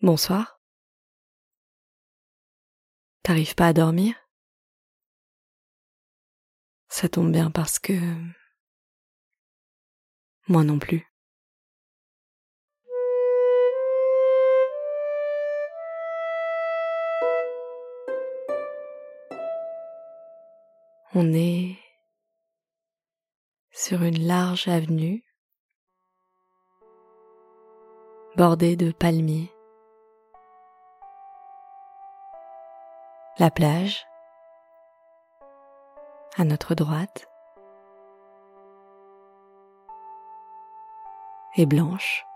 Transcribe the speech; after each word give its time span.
Bonsoir. 0.00 0.60
T'arrives 3.24 3.56
pas 3.56 3.66
à 3.66 3.72
dormir? 3.72 4.14
Ça 6.88 7.08
tombe 7.08 7.32
bien 7.32 7.50
parce 7.50 7.80
que... 7.80 7.94
Moi 10.46 10.62
non 10.62 10.78
plus. 10.78 11.04
On 21.14 21.32
est 21.32 21.76
sur 23.72 24.04
une 24.04 24.24
large 24.28 24.68
avenue 24.68 25.24
bordée 28.36 28.76
de 28.76 28.92
palmiers. 28.92 29.52
La 33.40 33.52
plage 33.52 34.04
à 36.36 36.42
notre 36.42 36.74
droite 36.74 37.28
est 41.56 41.66
blanche, 41.66 42.26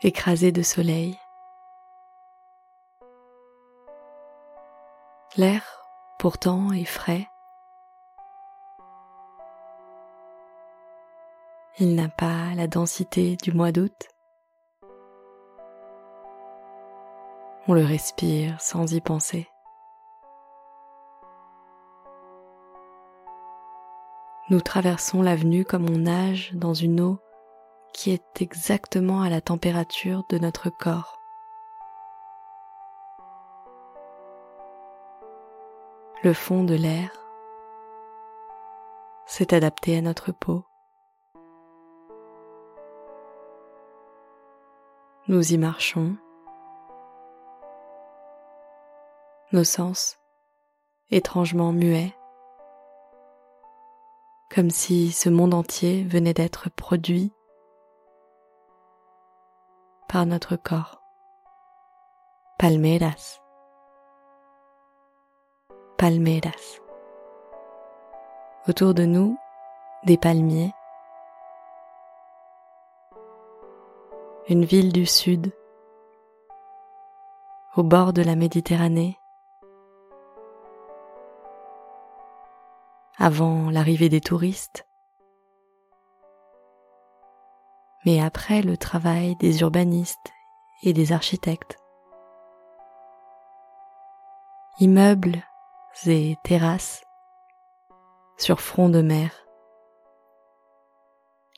écrasée 0.00 0.50
de 0.50 0.62
soleil. 0.62 1.16
L'air 5.36 5.62
pourtant 6.18 6.72
est 6.72 6.84
frais. 6.84 7.28
Il 11.78 11.94
n'a 11.94 12.08
pas 12.08 12.52
la 12.56 12.66
densité 12.66 13.36
du 13.36 13.52
mois 13.52 13.70
d'août. 13.70 14.11
On 17.68 17.74
le 17.74 17.84
respire 17.84 18.60
sans 18.60 18.92
y 18.92 19.00
penser. 19.00 19.48
Nous 24.50 24.60
traversons 24.60 25.22
l'avenue 25.22 25.64
comme 25.64 25.88
on 25.88 25.98
nage 25.98 26.50
dans 26.54 26.74
une 26.74 27.00
eau 27.00 27.20
qui 27.94 28.10
est 28.10 28.42
exactement 28.42 29.22
à 29.22 29.30
la 29.30 29.40
température 29.40 30.24
de 30.28 30.38
notre 30.38 30.70
corps. 30.70 31.20
Le 36.24 36.32
fond 36.32 36.64
de 36.64 36.74
l'air 36.74 37.10
s'est 39.26 39.54
adapté 39.54 39.96
à 39.96 40.00
notre 40.00 40.32
peau. 40.32 40.64
Nous 45.28 45.52
y 45.52 45.58
marchons. 45.58 46.16
Nos 49.52 49.64
sens 49.64 50.18
étrangement 51.10 51.72
muets, 51.72 52.14
comme 54.54 54.70
si 54.70 55.12
ce 55.12 55.28
monde 55.28 55.52
entier 55.52 56.04
venait 56.04 56.34
d'être 56.34 56.70
produit 56.70 57.32
par 60.08 60.24
notre 60.26 60.56
corps. 60.56 61.02
Palmeiras 62.58 63.42
palmeras. 66.02 66.80
Autour 68.66 68.92
de 68.92 69.04
nous, 69.04 69.38
des 70.04 70.16
palmiers. 70.16 70.72
Une 74.48 74.64
ville 74.64 74.92
du 74.92 75.06
sud, 75.06 75.52
au 77.76 77.84
bord 77.84 78.12
de 78.12 78.22
la 78.22 78.34
Méditerranée, 78.34 79.16
avant 83.22 83.70
l'arrivée 83.70 84.08
des 84.08 84.20
touristes, 84.20 84.84
mais 88.04 88.20
après 88.20 88.62
le 88.62 88.76
travail 88.76 89.36
des 89.36 89.60
urbanistes 89.60 90.32
et 90.82 90.92
des 90.92 91.12
architectes. 91.12 91.78
Immeubles 94.80 95.40
et 96.04 96.34
terrasses 96.42 97.04
sur 98.38 98.60
front 98.60 98.88
de 98.88 99.02
mer. 99.02 99.30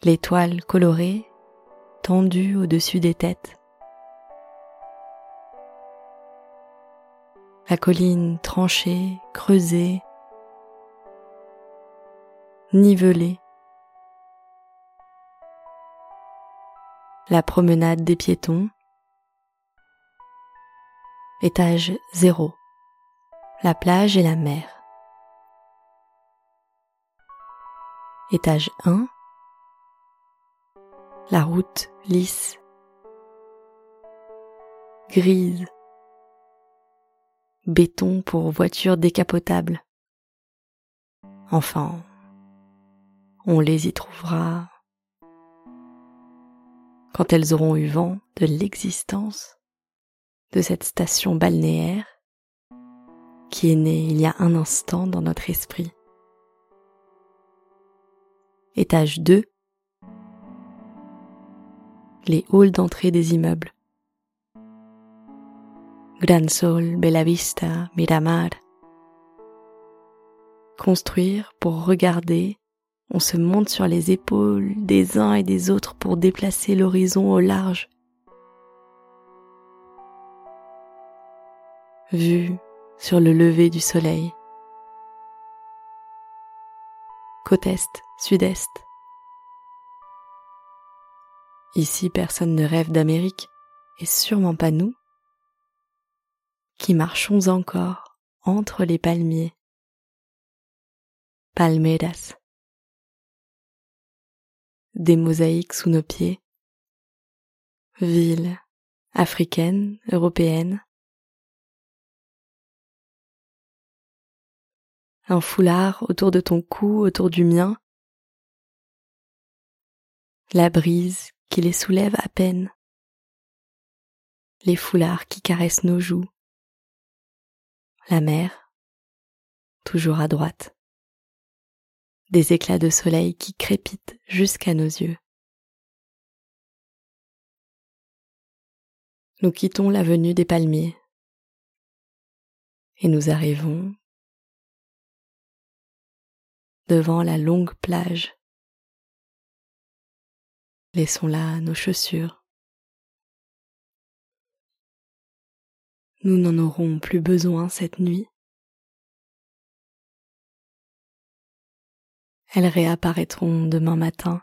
L'étoile 0.03 0.63
colorée 0.65 1.25
tendue 2.03 2.57
au-dessus 2.57 3.01
des 3.01 3.15
têtes. 3.15 3.57
La 7.71 7.79
colline 7.79 8.39
tranchée, 8.43 9.19
creusée, 9.33 10.03
nivelée. 12.75 13.41
La 17.31 17.43
promenade 17.43 18.05
des 18.05 18.17
piétons. 18.17 18.69
Étage 21.41 21.93
zéro 22.13 22.53
la 23.65 23.75
plage 23.75 24.19
et 24.19 24.23
la 24.23 24.37
mer. 24.37 24.63
Étage 28.31 28.71
1. 28.85 29.09
La 31.31 31.43
route 31.43 31.89
lisse, 32.05 32.59
grise, 35.09 35.65
béton 37.67 38.21
pour 38.21 38.51
voitures 38.51 38.99
décapotables. 38.99 39.83
Enfin, 41.51 42.03
on 43.47 43.61
les 43.61 43.89
y 43.89 43.93
trouvera 43.93 44.71
quand 47.15 47.33
elles 47.33 47.55
auront 47.55 47.77
eu 47.77 47.87
vent 47.87 48.19
de 48.37 48.47
l'existence 48.47 49.57
de 50.53 50.61
cette 50.61 50.83
station 50.83 51.37
balnéaire 51.37 52.07
qui 53.51 53.71
est 53.71 53.77
né 53.77 54.05
il 54.07 54.21
y 54.21 54.27
a 54.27 54.35
un 54.39 54.55
instant 54.57 55.07
dans 55.07 55.23
notre 55.23 55.49
esprit. 55.49 55.93
Étage 58.75 59.21
2. 59.21 59.45
Les 62.27 62.45
halls 62.53 62.73
d'entrée 62.73 63.13
des 63.13 63.35
immeubles. 63.35 63.73
Gran 66.21 66.49
Sol, 66.49 66.97
Bella 66.97 67.23
Vista, 67.23 67.91
Miramar. 67.97 68.49
Construire 70.79 71.53
pour 71.61 71.85
regarder, 71.85 72.59
on 73.11 73.19
se 73.19 73.37
monte 73.37 73.69
sur 73.69 73.87
les 73.87 74.11
épaules 74.11 74.73
des 74.77 75.19
uns 75.19 75.35
et 75.35 75.43
des 75.43 75.71
autres 75.71 75.95
pour 75.95 76.17
déplacer 76.17 76.75
l'horizon 76.75 77.33
au 77.33 77.41
large. 77.41 77.89
Vue 82.13 82.57
sur 82.99 83.21
le 83.21 83.33
lever 83.33 83.71
du 83.71 83.81
soleil. 83.81 84.33
Côte 87.45 87.67
est, 87.67 88.03
sud-est. 88.19 88.71
Ici, 91.75 92.09
personne 92.09 92.55
ne 92.55 92.65
rêve 92.65 92.93
d'Amérique, 92.93 93.49
et 93.99 94.07
sûrement 94.07 94.55
pas 94.55 94.71
nous, 94.71 94.95
qui 96.79 96.95
marchons 96.95 97.49
encore 97.49 98.17
entre 98.43 98.85
les 98.85 98.99
palmiers. 98.99 99.53
Palmeiras. 101.55 102.35
Des 104.95 105.17
mosaïques 105.17 105.73
sous 105.73 105.91
nos 105.91 106.03
pieds. 106.03 106.41
Villes 108.01 108.59
africaines, 109.13 109.99
européennes, 110.11 110.85
un 115.29 115.41
foulard 115.41 116.05
autour 116.09 116.31
de 116.31 116.41
ton 116.41 116.61
cou, 116.61 117.05
autour 117.05 117.31
du 117.31 117.45
mien, 117.45 117.77
la 120.53 120.71
brise 120.71 121.31
qui 121.49 121.61
les 121.61 121.73
soulève 121.73 122.15
à 122.19 122.29
peine, 122.29 122.71
les 124.65 124.77
foulards 124.77 125.27
qui 125.27 125.41
caressent 125.41 125.85
nos 125.85 126.01
joues, 126.01 126.29
la 128.11 128.21
mer, 128.21 128.71
toujours 129.85 130.21
à 130.21 130.29
droite, 130.29 130.77
des 132.35 132.53
éclats 132.53 132.81
de 132.81 132.91
soleil 132.91 133.37
qui 133.37 133.55
crépitent 133.55 134.19
jusqu'à 134.27 134.75
nos 134.75 134.83
yeux. 134.83 135.17
Nous 139.41 139.53
quittons 139.53 139.89
l'avenue 139.89 140.35
des 140.35 140.45
palmiers 140.45 140.97
et 142.97 143.07
nous 143.07 143.31
arrivons 143.31 143.95
devant 146.89 147.23
la 147.23 147.39
longue 147.39 147.73
plage. 147.75 148.35
Laissons 150.93 151.29
là 151.29 151.61
nos 151.61 151.75
chaussures, 151.75 152.45
nous 156.25 156.37
n'en 156.37 156.59
aurons 156.59 156.99
plus 156.99 157.21
besoin 157.21 157.69
cette 157.69 158.01
nuit. 158.01 158.27
Elles 162.57 162.67
réapparaîtront 162.67 163.67
demain 163.67 163.97
matin, 163.97 164.41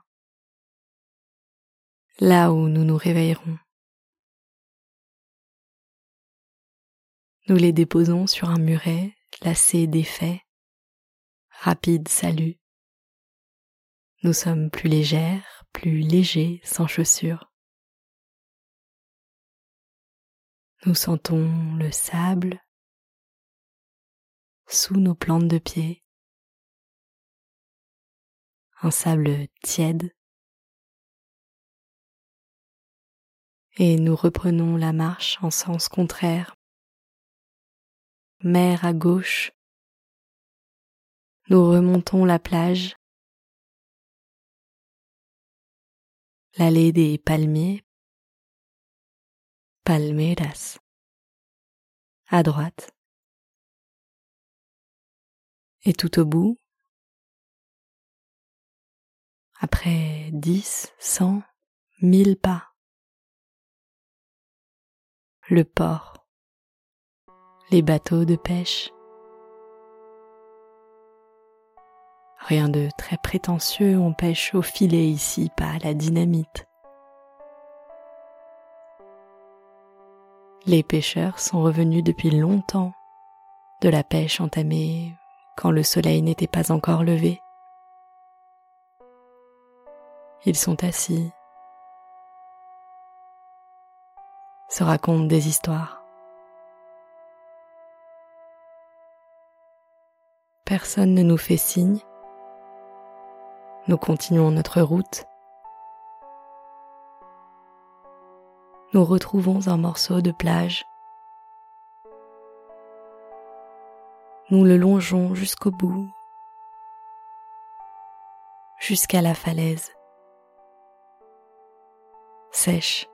là 2.20 2.52
où 2.52 2.68
nous 2.68 2.84
nous 2.84 2.98
réveillerons. 2.98 3.58
Nous 7.48 7.56
les 7.56 7.72
déposons 7.72 8.28
sur 8.28 8.50
un 8.50 8.60
muret 8.60 9.16
lassé 9.42 9.88
d'effets. 9.88 10.42
Rapide 11.52 12.10
salut. 12.10 12.60
Nous 14.24 14.34
sommes 14.34 14.70
plus 14.70 14.90
légères, 14.90 15.64
plus 15.72 16.02
légers 16.02 16.60
sans 16.66 16.88
chaussures. 16.88 17.52
Nous 20.86 20.96
sentons 20.96 21.76
le 21.76 21.92
sable 21.92 22.62
sous 24.68 24.98
nos 24.98 25.16
plantes 25.16 25.48
de 25.48 25.60
pied, 25.60 26.01
un 28.84 28.90
sable 28.92 29.48
tiède, 29.62 30.12
et 33.78 33.98
nous 33.98 34.16
reprenons 34.16 34.76
la 34.76 34.92
marche 34.92 35.38
en 35.42 35.52
sens 35.52 35.88
contraire. 35.88 36.56
Mer 38.44 38.84
à 38.84 38.94
gauche. 38.94 39.52
Nous 41.50 41.64
remontons 41.64 42.26
la 42.26 42.40
plage, 42.40 42.96
l'allée 46.58 46.92
des 46.92 47.18
palmiers, 47.18 47.84
palmeras, 49.84 50.80
à 52.28 52.42
droite. 52.44 52.92
Et 55.84 55.94
tout 55.94 56.20
au 56.20 56.26
bout, 56.26 56.61
après 59.62 60.30
dix, 60.34 60.92
cent, 61.00 61.42
mille 62.02 62.36
pas, 62.36 62.64
le 65.50 65.64
port 65.64 66.22
les 67.72 67.82
bateaux 67.82 68.26
de 68.26 68.36
pêche. 68.36 68.92
Rien 72.40 72.68
de 72.68 72.90
très 72.98 73.18
prétentieux, 73.18 73.98
on 73.98 74.14
pêche 74.14 74.54
au 74.54 74.62
filet 74.62 75.08
ici, 75.08 75.50
pas 75.56 75.70
à 75.70 75.80
la 75.80 75.94
dynamite. 75.94 76.68
Les 80.66 80.84
pêcheurs 80.84 81.40
sont 81.40 81.62
revenus 81.62 82.04
depuis 82.04 82.32
longtemps 82.32 82.92
de 83.82 83.90
la 83.90 84.04
pêche 84.04 84.42
entamée 84.42 85.16
quand 85.56 85.72
le 85.72 85.84
soleil 85.84 86.22
n'était 86.22 86.48
pas 86.48 86.72
encore 86.72 87.04
levé. 87.04 87.40
Ils 90.44 90.58
sont 90.58 90.84
assis, 90.84 91.32
se 94.70 94.84
racontent 94.84 95.26
des 95.26 95.48
histoires. 95.48 96.04
Personne 100.66 101.14
ne 101.14 101.22
nous 101.22 101.38
fait 101.38 101.58
signe. 101.58 102.00
Nous 103.88 103.98
continuons 103.98 104.50
notre 104.50 104.82
route. 104.82 105.26
Nous 108.94 109.06
retrouvons 109.06 109.68
un 109.68 109.78
morceau 109.78 110.22
de 110.22 110.32
plage. 110.32 110.86
Nous 114.50 114.66
le 114.66 114.76
longeons 114.76 115.36
jusqu'au 115.36 115.72
bout, 115.72 116.10
jusqu'à 118.80 119.22
la 119.22 119.34
falaise, 119.34 119.92
sèche. 122.52 123.08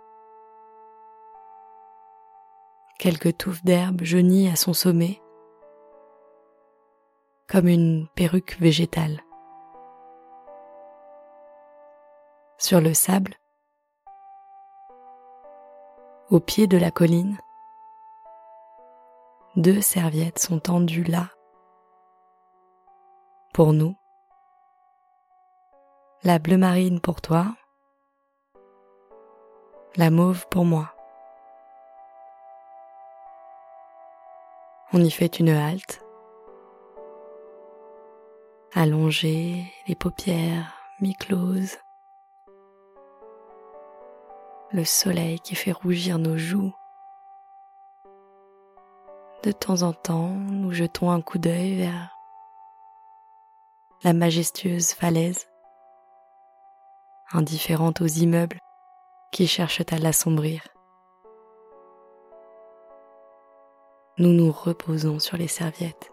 Quelques 2.99 3.37
touffes 3.37 3.63
d'herbe 3.63 4.01
jaunies 4.01 4.49
à 4.49 4.55
son 4.55 4.73
sommet 4.73 5.21
comme 7.47 7.67
une 7.67 8.07
perruque 8.09 8.57
végétale. 8.59 9.21
Sur 12.57 12.81
le 12.81 12.93
sable, 12.93 13.35
au 16.29 16.39
pied 16.39 16.67
de 16.67 16.77
la 16.77 16.91
colline, 16.91 17.37
deux 19.55 19.79
serviettes 19.79 20.39
sont 20.39 20.59
tendues 20.59 21.03
là, 21.03 21.29
pour 23.53 23.73
nous, 23.73 23.95
la 26.23 26.37
bleu 26.39 26.57
marine 26.57 26.99
pour 26.99 27.21
toi, 27.21 27.55
la 29.97 30.11
mauve 30.11 30.47
pour 30.49 30.63
moi. 30.63 30.93
On 34.93 35.03
y 35.03 35.09
fait 35.09 35.39
une 35.39 35.49
halte 35.49 36.03
allongé, 38.73 39.73
les 39.87 39.95
paupières 39.95 40.71
mi-closes, 41.01 41.79
le 44.71 44.85
soleil 44.85 45.39
qui 45.39 45.55
fait 45.55 45.71
rougir 45.71 46.19
nos 46.19 46.37
joues. 46.37 46.75
De 49.43 49.51
temps 49.51 49.81
en 49.81 49.93
temps, 49.93 50.29
nous 50.29 50.71
jetons 50.73 51.09
un 51.09 51.21
coup 51.21 51.39
d'œil 51.39 51.75
vers 51.75 52.11
la 54.03 54.13
majestueuse 54.13 54.93
falaise, 54.93 55.47
indifférente 57.31 58.01
aux 58.01 58.07
immeubles 58.07 58.59
qui 59.31 59.47
cherchent 59.47 59.81
à 59.91 59.97
l'assombrir. 59.97 60.67
Nous 64.17 64.33
nous 64.33 64.51
reposons 64.51 65.19
sur 65.19 65.37
les 65.37 65.47
serviettes 65.47 66.11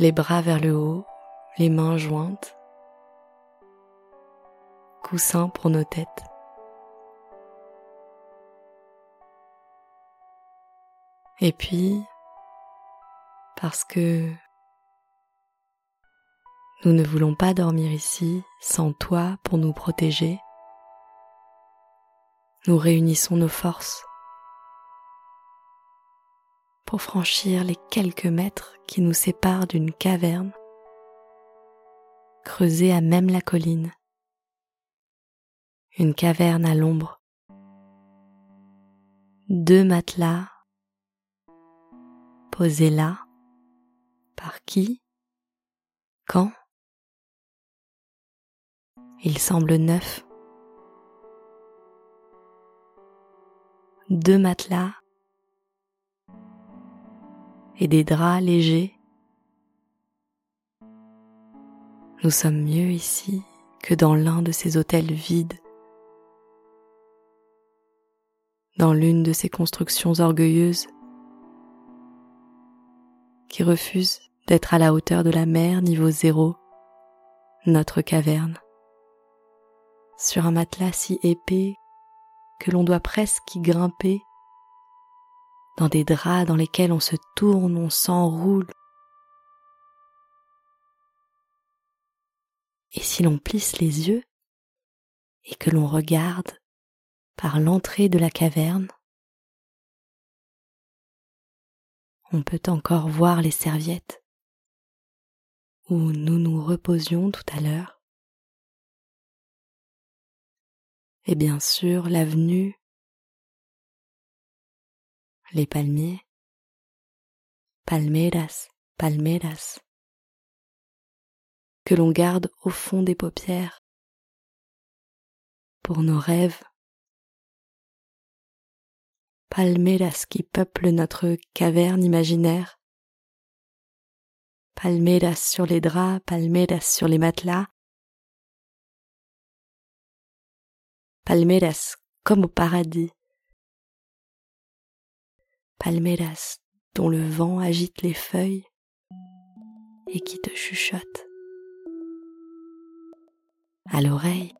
les 0.00 0.12
bras 0.12 0.40
vers 0.40 0.60
le 0.60 0.74
haut, 0.74 1.04
les 1.58 1.68
mains 1.68 1.98
jointes, 1.98 2.56
coussin 5.02 5.50
pour 5.50 5.68
nos 5.68 5.84
têtes. 5.84 6.24
Et 11.40 11.52
puis, 11.52 12.02
parce 13.60 13.84
que 13.84 14.30
nous 16.84 16.92
ne 16.92 17.04
voulons 17.04 17.34
pas 17.34 17.52
dormir 17.52 17.92
ici 17.92 18.42
sans 18.62 18.94
toi 18.94 19.36
pour 19.44 19.58
nous 19.58 19.74
protéger, 19.74 20.38
nous 22.66 22.76
réunissons 22.76 23.36
nos 23.36 23.48
forces 23.48 24.04
pour 26.84 27.00
franchir 27.00 27.64
les 27.64 27.76
quelques 27.90 28.26
mètres 28.26 28.74
qui 28.86 29.00
nous 29.00 29.12
séparent 29.12 29.66
d'une 29.66 29.92
caverne 29.92 30.52
creusée 32.44 32.92
à 32.92 33.00
même 33.00 33.30
la 33.30 33.40
colline. 33.40 33.92
Une 35.98 36.14
caverne 36.14 36.66
à 36.66 36.74
l'ombre. 36.74 37.22
Deux 39.48 39.84
matelas 39.84 40.48
posés 42.50 42.90
là. 42.90 43.18
Par 44.36 44.64
qui? 44.64 45.02
Quand? 46.26 46.52
Il 49.22 49.38
semble 49.38 49.76
neuf. 49.76 50.24
Deux 54.10 54.38
matelas 54.38 54.90
et 57.78 57.86
des 57.86 58.02
draps 58.02 58.42
légers. 58.42 58.92
Nous 62.24 62.30
sommes 62.30 62.60
mieux 62.60 62.90
ici 62.90 63.40
que 63.84 63.94
dans 63.94 64.16
l'un 64.16 64.42
de 64.42 64.50
ces 64.50 64.76
hôtels 64.76 65.12
vides, 65.12 65.54
dans 68.78 68.92
l'une 68.92 69.22
de 69.22 69.32
ces 69.32 69.48
constructions 69.48 70.14
orgueilleuses 70.18 70.88
qui 73.48 73.62
refusent 73.62 74.22
d'être 74.48 74.74
à 74.74 74.78
la 74.78 74.92
hauteur 74.92 75.22
de 75.22 75.30
la 75.30 75.46
mer 75.46 75.82
niveau 75.82 76.10
zéro, 76.10 76.56
notre 77.64 78.00
caverne, 78.00 78.58
sur 80.18 80.46
un 80.46 80.50
matelas 80.50 80.90
si 80.94 81.20
épais 81.22 81.76
que 82.60 82.70
l'on 82.70 82.84
doit 82.84 83.00
presque 83.00 83.54
y 83.54 83.60
grimper 83.60 84.22
dans 85.78 85.88
des 85.88 86.04
draps 86.04 86.46
dans 86.46 86.56
lesquels 86.56 86.92
on 86.92 87.00
se 87.00 87.16
tourne, 87.34 87.76
on 87.76 87.88
s'enroule. 87.88 88.70
Et 92.92 93.00
si 93.00 93.22
l'on 93.22 93.38
plisse 93.38 93.78
les 93.78 94.08
yeux 94.08 94.22
et 95.44 95.54
que 95.54 95.70
l'on 95.70 95.86
regarde 95.86 96.50
par 97.36 97.58
l'entrée 97.58 98.10
de 98.10 98.18
la 98.18 98.30
caverne, 98.30 98.88
on 102.32 102.42
peut 102.42 102.60
encore 102.68 103.08
voir 103.08 103.40
les 103.40 103.50
serviettes 103.50 104.22
où 105.88 105.96
nous 105.96 106.38
nous 106.38 106.62
reposions 106.62 107.30
tout 107.30 107.42
à 107.52 107.60
l'heure. 107.60 107.99
Et 111.30 111.36
bien 111.36 111.60
sûr 111.60 112.08
l'avenue, 112.08 112.74
les 115.52 115.64
palmiers, 115.64 116.26
palmeras, 117.86 118.68
palmeras, 118.96 119.78
que 121.84 121.94
l'on 121.94 122.10
garde 122.10 122.50
au 122.64 122.70
fond 122.70 123.04
des 123.04 123.14
paupières. 123.14 123.78
Pour 125.84 126.02
nos 126.02 126.18
rêves. 126.18 126.64
Palmeras 129.50 130.26
qui 130.28 130.42
peuplent 130.42 130.90
notre 130.90 131.36
caverne 131.54 132.02
imaginaire, 132.02 132.80
palmeras 134.74 135.36
sur 135.36 135.64
les 135.64 135.80
draps, 135.80 136.24
palmeras 136.26 136.80
sur 136.80 137.06
les 137.06 137.18
matelas, 137.18 137.68
palmeras 141.30 141.94
comme 142.24 142.46
au 142.46 142.48
paradis, 142.48 143.12
palmeras 145.78 146.58
dont 146.96 147.08
le 147.08 147.24
vent 147.24 147.60
agite 147.60 148.02
les 148.02 148.14
feuilles 148.14 148.66
et 150.08 150.18
qui 150.18 150.40
te 150.40 150.50
chuchote 150.50 151.28
à 153.92 154.02
l'oreille. 154.02 154.52